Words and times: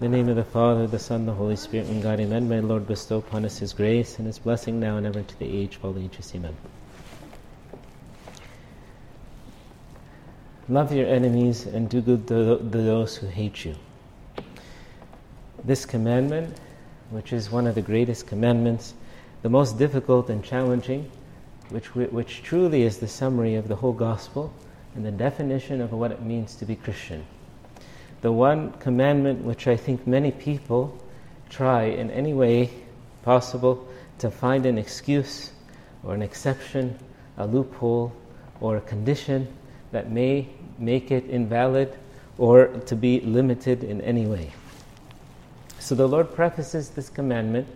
In 0.00 0.10
the 0.10 0.16
name 0.16 0.28
of 0.28 0.34
the 0.34 0.42
Father, 0.42 0.88
the 0.88 0.98
Son, 0.98 1.24
the 1.24 1.32
Holy 1.32 1.54
Spirit, 1.54 1.86
and 1.86 2.02
God, 2.02 2.18
amen. 2.18 2.48
May 2.48 2.60
Lord 2.60 2.84
bestow 2.84 3.18
upon 3.18 3.44
us 3.44 3.58
His 3.58 3.72
grace 3.72 4.18
and 4.18 4.26
His 4.26 4.40
blessing 4.40 4.80
now 4.80 4.96
and 4.96 5.06
ever 5.06 5.22
to 5.22 5.38
the 5.38 5.46
age 5.46 5.76
of 5.76 5.84
all 5.84 5.96
ages, 5.96 6.32
amen. 6.34 6.56
Love 10.68 10.92
your 10.92 11.06
enemies 11.06 11.66
and 11.66 11.88
do 11.88 12.00
good 12.00 12.26
to 12.26 12.56
those 12.56 13.16
who 13.16 13.28
hate 13.28 13.64
you. 13.64 13.76
This 15.62 15.86
commandment, 15.86 16.58
which 17.10 17.32
is 17.32 17.52
one 17.52 17.68
of 17.68 17.76
the 17.76 17.82
greatest 17.82 18.26
commandments, 18.26 18.94
the 19.42 19.48
most 19.48 19.78
difficult 19.78 20.28
and 20.28 20.42
challenging, 20.42 21.08
which, 21.68 21.94
which 21.94 22.42
truly 22.42 22.82
is 22.82 22.98
the 22.98 23.06
summary 23.06 23.54
of 23.54 23.68
the 23.68 23.76
whole 23.76 23.92
gospel 23.92 24.52
and 24.96 25.06
the 25.06 25.12
definition 25.12 25.80
of 25.80 25.92
what 25.92 26.10
it 26.10 26.20
means 26.20 26.56
to 26.56 26.66
be 26.66 26.74
Christian 26.74 27.24
the 28.24 28.32
one 28.32 28.72
commandment 28.80 29.44
which 29.44 29.66
I 29.66 29.76
think 29.76 30.06
many 30.06 30.30
people 30.30 30.98
try 31.50 31.82
in 31.82 32.10
any 32.10 32.32
way 32.32 32.70
possible 33.22 33.86
to 34.18 34.30
find 34.30 34.64
an 34.64 34.78
excuse 34.78 35.50
or 36.02 36.14
an 36.14 36.22
exception, 36.22 36.98
a 37.36 37.46
loophole, 37.46 38.14
or 38.62 38.78
a 38.78 38.80
condition 38.80 39.46
that 39.92 40.10
may 40.10 40.48
make 40.78 41.10
it 41.10 41.26
invalid 41.26 41.94
or 42.38 42.68
to 42.86 42.96
be 42.96 43.20
limited 43.20 43.84
in 43.84 44.00
any 44.00 44.24
way. 44.24 44.50
So 45.78 45.94
the 45.94 46.08
Lord 46.08 46.34
prefaces 46.34 46.88
this 46.88 47.10
commandment 47.10 47.68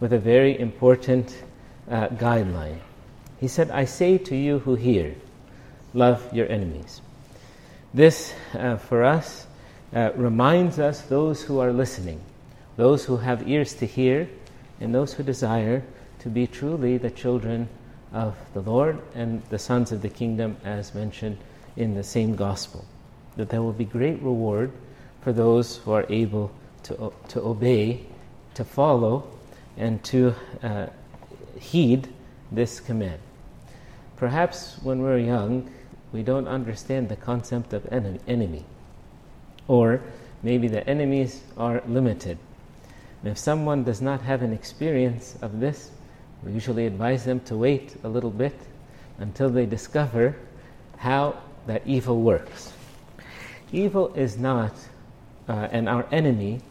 with 0.00 0.14
a 0.14 0.18
very 0.18 0.58
important 0.58 1.44
uh, 1.90 2.08
guideline. 2.08 2.78
He 3.38 3.48
said, 3.48 3.70
I 3.70 3.84
say 3.84 4.16
to 4.16 4.34
you 4.34 4.60
who 4.60 4.76
hear, 4.76 5.14
love 5.92 6.26
your 6.32 6.48
enemies. 6.48 7.02
This, 7.92 8.32
uh, 8.54 8.78
for 8.78 9.04
us, 9.04 9.46
uh, 9.94 10.12
reminds 10.14 10.78
us, 10.78 11.02
those 11.02 11.42
who 11.42 11.58
are 11.58 11.72
listening, 11.72 12.20
those 12.76 13.04
who 13.04 13.16
have 13.16 13.48
ears 13.48 13.74
to 13.74 13.86
hear, 13.86 14.28
and 14.80 14.94
those 14.94 15.12
who 15.12 15.22
desire 15.22 15.82
to 16.20 16.28
be 16.28 16.46
truly 16.46 16.96
the 16.96 17.10
children 17.10 17.68
of 18.12 18.36
the 18.54 18.60
Lord 18.60 19.00
and 19.14 19.42
the 19.50 19.58
sons 19.58 19.92
of 19.92 20.02
the 20.02 20.08
kingdom, 20.08 20.56
as 20.64 20.94
mentioned 20.94 21.38
in 21.76 21.94
the 21.94 22.02
same 22.02 22.36
gospel. 22.36 22.84
That 23.36 23.48
there 23.48 23.62
will 23.62 23.72
be 23.72 23.84
great 23.84 24.20
reward 24.22 24.72
for 25.22 25.32
those 25.32 25.78
who 25.78 25.92
are 25.92 26.06
able 26.08 26.50
to, 26.84 27.12
to 27.28 27.40
obey, 27.40 28.06
to 28.54 28.64
follow, 28.64 29.28
and 29.76 30.02
to 30.04 30.34
uh, 30.62 30.86
heed 31.58 32.08
this 32.52 32.80
command. 32.80 33.20
Perhaps 34.16 34.76
when 34.82 35.00
we're 35.00 35.18
young, 35.18 35.70
we 36.12 36.22
don't 36.22 36.48
understand 36.48 37.08
the 37.08 37.16
concept 37.16 37.72
of 37.72 37.86
enemy 38.26 38.64
or 39.70 40.02
maybe 40.42 40.66
the 40.66 40.84
enemies 40.90 41.44
are 41.56 41.80
limited. 41.86 42.36
And 43.22 43.30
if 43.30 43.38
someone 43.38 43.84
does 43.84 44.02
not 44.02 44.20
have 44.22 44.42
an 44.42 44.52
experience 44.52 45.38
of 45.42 45.60
this, 45.60 45.92
we 46.42 46.50
usually 46.50 46.86
advise 46.86 47.24
them 47.24 47.38
to 47.42 47.56
wait 47.56 47.94
a 48.02 48.08
little 48.08 48.32
bit 48.32 48.58
until 49.18 49.48
they 49.48 49.66
discover 49.66 50.34
how 50.96 51.36
that 51.68 51.86
evil 51.86 52.20
works. 52.20 52.72
Evil 53.70 54.12
is 54.14 54.36
not, 54.36 54.72
uh, 55.48 55.68
and 55.70 55.88
our 55.88 56.04
enemy 56.10 56.62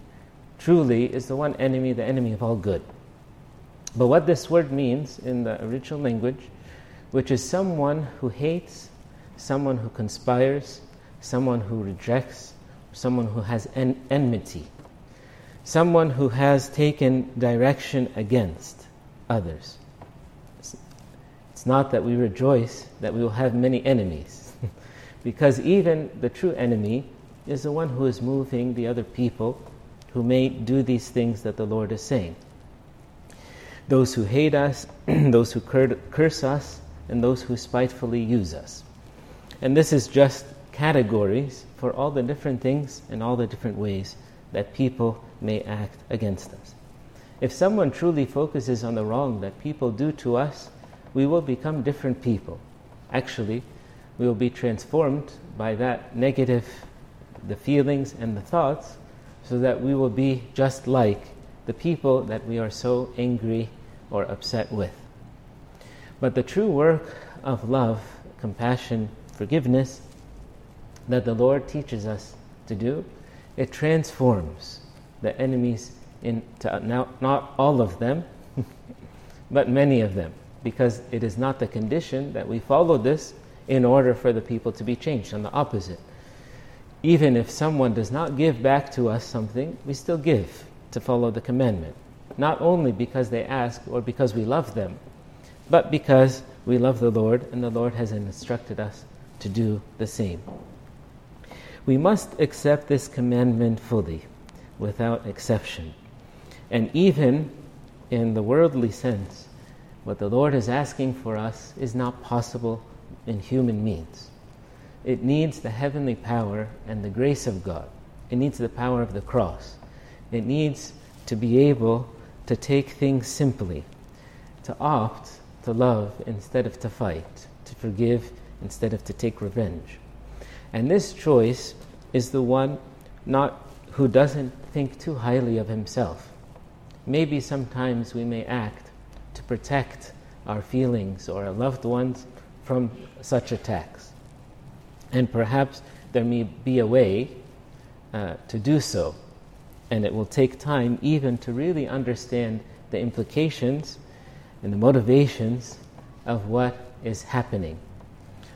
truly 0.58 1.06
is 1.06 1.28
the 1.28 1.38
one 1.38 1.56
enemy, 1.56 1.94
the 1.94 2.04
enemy 2.04 2.34
of 2.34 2.44
all 2.44 2.58
good. 2.58 2.82
But 3.96 4.08
what 4.08 4.26
this 4.26 4.50
word 4.50 4.74
means 4.74 5.20
in 5.20 5.46
the 5.46 5.64
original 5.64 6.02
language, 6.02 6.42
which 7.12 7.32
is 7.32 7.48
someone 7.48 8.04
who 8.20 8.28
hates, 8.28 8.90
someone 9.38 9.78
who 9.78 9.88
conspires, 9.88 10.82
someone 11.22 11.62
who 11.62 11.82
rejects, 11.82 12.56
someone 12.94 13.28
who 13.28 13.42
has 13.42 13.68
en- 13.76 14.00
enmity, 14.10 14.68
someone 15.64 16.10
who 16.10 16.30
has 16.30 16.70
taken 16.70 17.30
direction 17.38 18.12
against 18.16 18.86
others. 19.30 19.78
It's 20.60 21.66
not 21.66 21.92
that 21.92 22.04
we 22.04 22.16
rejoice 22.16 22.88
that 23.02 23.14
we 23.14 23.22
will 23.22 23.30
have 23.30 23.54
many 23.54 23.86
enemies, 23.86 24.54
because 25.24 25.60
even 25.60 26.10
the 26.22 26.30
true 26.30 26.54
enemy 26.54 27.06
is 27.48 27.64
the 27.64 27.72
one 27.72 27.90
who 27.90 28.06
is 28.06 28.22
moving 28.22 28.74
the 28.74 28.88
other 28.88 29.04
people 29.04 29.62
who 30.14 30.24
may 30.24 30.50
do 30.50 30.82
these 30.82 31.10
things 31.10 31.44
that 31.44 31.58
the 31.58 31.66
Lord 31.66 31.92
is 31.92 32.02
saying. 32.02 32.36
Those 33.88 34.14
who 34.14 34.24
hate 34.24 34.54
us, 34.54 34.88
those 35.08 35.52
who 35.52 35.60
curse 35.62 36.44
us, 36.44 36.80
and 37.10 37.24
those 37.24 37.42
who 37.42 37.58
spitefully 37.58 38.22
use 38.22 38.54
us. 38.54 38.84
And 39.62 39.76
this 39.76 39.92
is 39.92 40.08
just 40.08 40.46
categories 40.72 41.66
for 41.80 41.94
all 41.94 42.12
the 42.12 42.24
different 42.24 42.62
things 42.62 43.02
and 43.10 43.24
all 43.24 43.36
the 43.36 43.48
different 43.48 43.78
ways 43.78 44.16
that 44.52 44.74
people 44.74 45.24
may 45.42 45.62
act 45.62 45.98
against 46.10 46.52
us. 46.54 46.76
If 47.40 47.54
someone 47.54 47.92
truly 47.92 48.26
focuses 48.26 48.84
on 48.84 48.96
the 48.96 49.06
wrong 49.06 49.42
that 49.42 49.62
people 49.62 49.92
do 49.92 50.12
to 50.14 50.36
us, 50.36 50.70
we 51.14 51.26
will 51.26 51.42
become 51.42 51.84
different 51.84 52.22
people. 52.22 52.60
Actually, 53.14 53.64
we 54.18 54.28
will 54.28 54.36
be 54.36 54.50
transformed 54.50 55.32
by 55.58 55.76
that 55.76 56.16
negative, 56.16 56.68
the 57.48 57.56
feelings 57.56 58.14
and 58.20 58.36
the 58.36 58.42
thoughts, 58.42 58.98
so 59.44 59.60
that 59.60 59.82
we 59.82 59.96
will 59.96 60.10
be 60.10 60.44
just 60.54 60.86
like 60.86 61.30
the 61.66 61.74
people 61.74 62.24
that 62.24 62.46
we 62.46 62.60
are 62.60 62.70
so 62.70 63.14
angry 63.18 63.70
or 64.12 64.24
upset 64.24 64.72
with. 64.72 64.94
But 66.20 66.36
the 66.36 66.44
true 66.44 66.70
work 66.70 67.16
of 67.44 67.70
love, 67.70 68.02
compassion, 68.42 69.10
forgiveness 69.34 70.02
that 71.10 71.26
the 71.26 71.34
Lord 71.34 71.68
teaches 71.68 72.06
us 72.06 72.36
to 72.68 72.76
do, 72.76 73.04
it 73.58 73.72
transforms 73.72 74.80
the 75.22 75.38
enemies 75.42 75.92
into 76.22 76.80
now, 76.82 77.10
not 77.20 77.54
all 77.58 77.82
of 77.82 78.00
them, 78.00 78.24
but 79.52 79.68
many 79.68 80.02
of 80.02 80.14
them, 80.14 80.32
because 80.64 81.02
it 81.12 81.24
is 81.24 81.38
not 81.38 81.60
the 81.60 81.68
condition 81.68 82.32
that 82.34 82.48
we 82.48 82.60
follow 82.60 82.98
this 82.98 83.34
in 83.68 83.84
order 83.84 84.14
for 84.14 84.32
the 84.32 84.42
people 84.42 84.72
to 84.72 84.84
be 84.84 84.96
changed. 84.96 85.34
On 85.34 85.44
the 85.44 85.52
opposite, 85.52 86.00
even 87.02 87.36
if 87.36 87.50
someone 87.50 87.94
does 87.94 88.12
not 88.12 88.38
give 88.38 88.62
back 88.62 88.92
to 88.92 89.10
us 89.10 89.24
something, 89.24 89.78
we 89.86 89.94
still 89.94 90.18
give 90.18 90.66
to 90.92 91.00
follow 91.00 91.32
the 91.32 91.42
commandment. 91.42 91.96
Not 92.38 92.62
only 92.62 92.92
because 92.92 93.30
they 93.30 93.44
ask 93.46 93.82
or 93.88 94.02
because 94.02 94.34
we 94.34 94.46
love 94.46 94.76
them, 94.76 95.00
but 95.70 95.92
because 95.92 96.44
we 96.66 96.78
love 96.78 97.00
the 97.00 97.10
Lord 97.10 97.48
and 97.52 97.64
the 97.64 97.70
Lord 97.70 97.94
has 97.96 98.12
instructed 98.12 98.80
us 98.80 99.06
to 99.40 99.50
do 99.50 99.82
the 99.98 100.08
same 100.08 100.42
we 101.86 101.98
must 101.98 102.40
accept 102.40 102.88
this 102.88 103.08
commandment 103.08 103.80
fully, 103.80 104.26
without 104.78 105.26
exception. 105.26 105.94
And 106.72 106.90
even 106.94 107.52
in 108.12 108.34
the 108.34 108.44
worldly 108.44 108.92
sense, 108.92 109.48
what 110.04 110.20
the 110.20 110.30
Lord 110.30 110.54
is 110.54 110.70
asking 110.70 111.16
for 111.16 111.38
us 111.38 111.74
is 111.80 111.96
not 111.96 112.24
possible 112.24 112.84
in 113.28 113.40
human 113.40 113.84
means. 113.84 114.30
It 115.04 115.24
needs 115.24 115.60
the 115.60 115.70
heavenly 115.70 116.16
power 116.16 116.68
and 116.88 117.04
the 117.04 117.10
grace 117.10 117.48
of 117.48 117.64
God. 117.64 117.88
It 118.30 118.36
needs 118.36 118.58
the 118.58 118.70
power 118.70 119.02
of 119.02 119.14
the 119.14 119.22
cross. 119.22 119.76
It 120.32 120.46
needs 120.46 120.94
to 121.26 121.36
be 121.36 121.58
able 121.70 122.10
to 122.46 122.56
take 122.56 122.90
things 122.90 123.28
simply, 123.28 123.84
to 124.64 124.76
opt 124.80 125.32
to 125.64 125.74
love 125.74 126.14
instead 126.26 126.66
of 126.66 126.80
to 126.80 126.90
fight, 126.90 127.48
to 127.66 127.76
forgive 127.76 128.32
instead 128.62 128.94
of 128.94 129.04
to 129.06 129.14
take 129.14 129.42
revenge. 129.42 130.00
And 130.74 130.90
this 130.90 131.14
choice 131.14 131.74
is 132.14 132.32
the 132.32 132.42
one 132.42 132.78
not 133.26 133.68
who 133.92 134.08
doesn't 134.08 134.52
think 134.72 135.00
too 135.00 135.16
highly 135.16 135.58
of 135.58 135.68
himself. 135.68 136.30
Maybe 137.06 137.40
sometimes 137.40 138.14
we 138.14 138.24
may 138.24 138.46
act 138.46 138.90
to 139.34 139.44
protect 139.44 140.14
our 140.46 140.62
feelings 140.62 141.28
or 141.28 141.46
our 141.46 141.52
loved 141.52 141.86
ones 141.86 142.26
from 142.64 142.92
such 143.22 143.52
attacks. 143.52 144.12
And 145.12 145.32
perhaps 145.32 145.82
there 146.12 146.24
may 146.24 146.44
be 146.44 146.80
a 146.80 146.86
way 146.88 147.30
uh, 148.14 148.36
to 148.48 148.60
do 148.60 148.80
so. 148.80 149.16
And 149.92 150.06
it 150.06 150.14
will 150.14 150.26
take 150.26 150.60
time 150.60 151.00
even 151.02 151.38
to 151.40 151.52
really 151.52 151.88
understand 151.88 152.60
the 152.92 153.00
implications 153.00 153.98
and 154.62 154.72
the 154.72 154.78
motivations 154.78 155.78
of 156.26 156.48
what 156.48 156.78
is 157.04 157.24
happening 157.24 157.80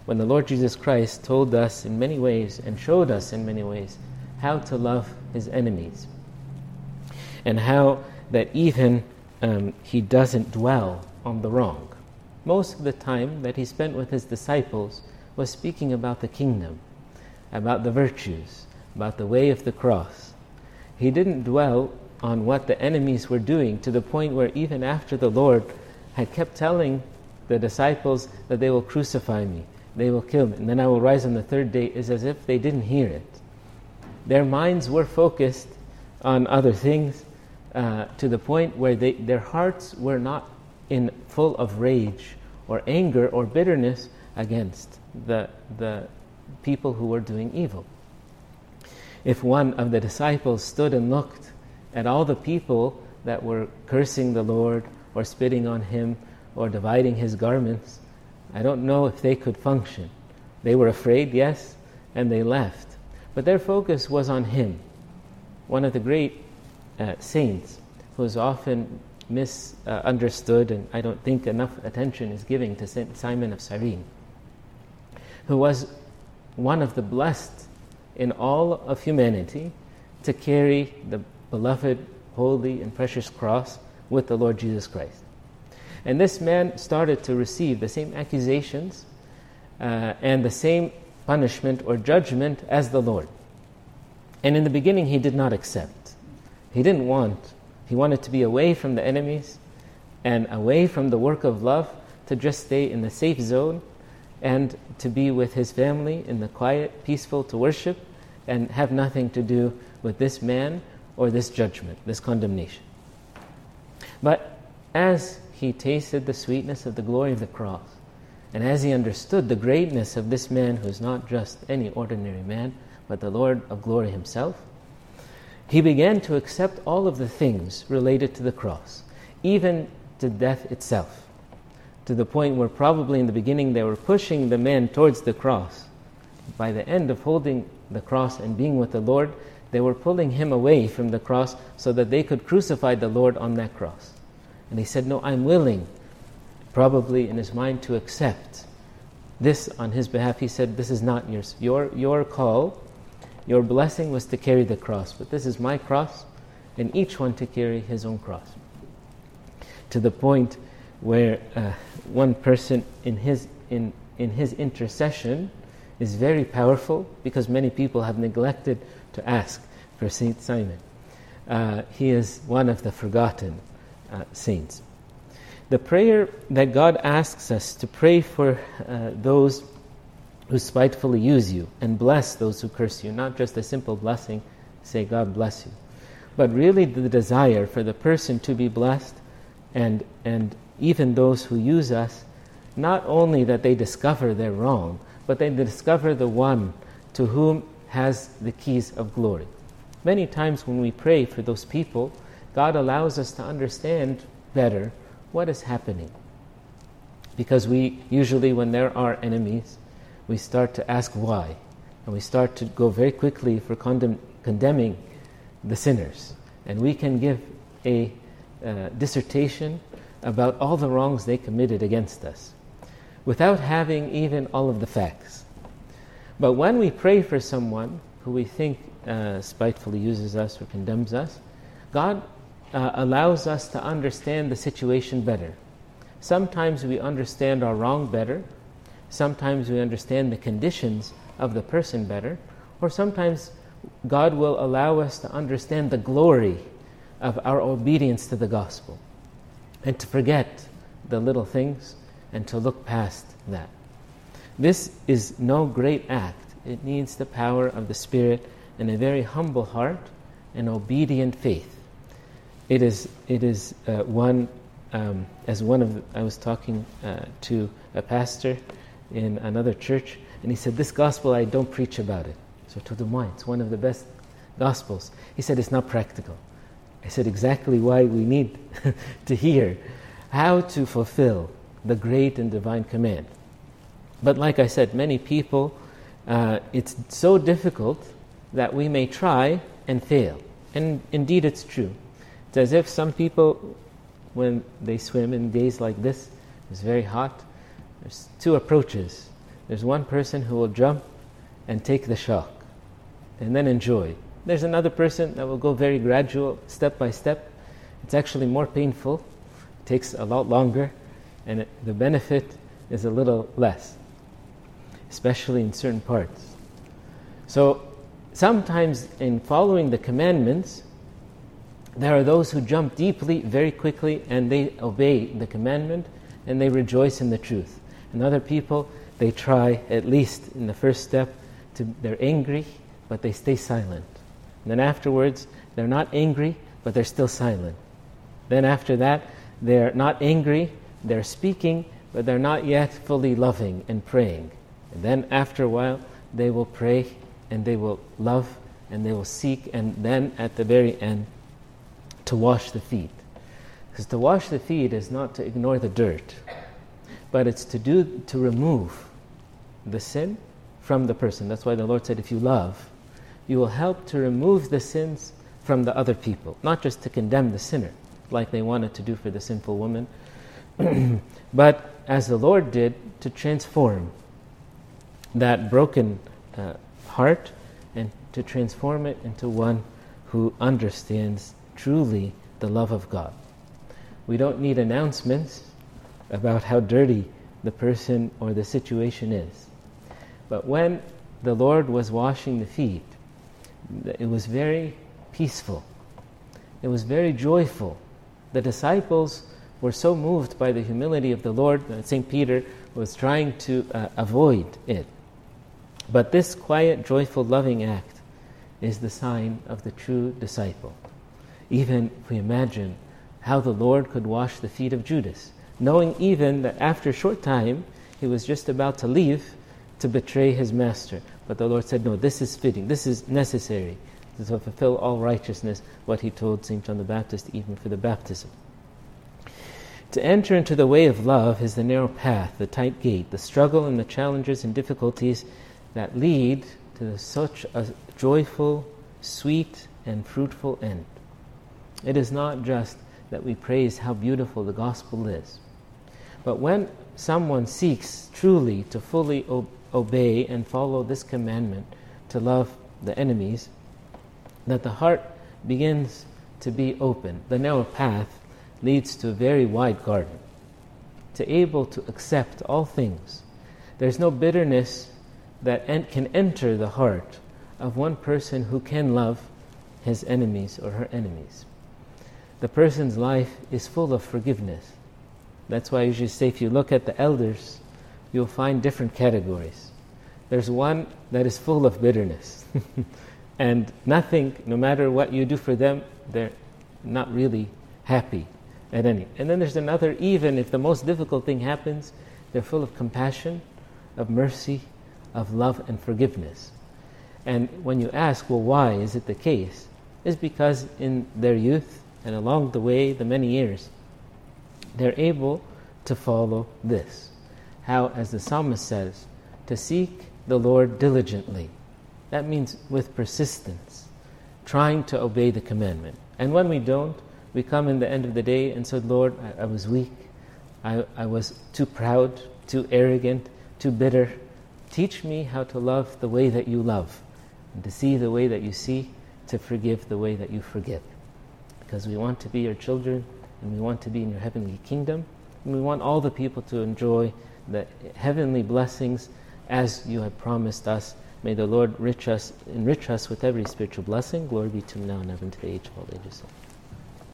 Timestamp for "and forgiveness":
495.90-496.72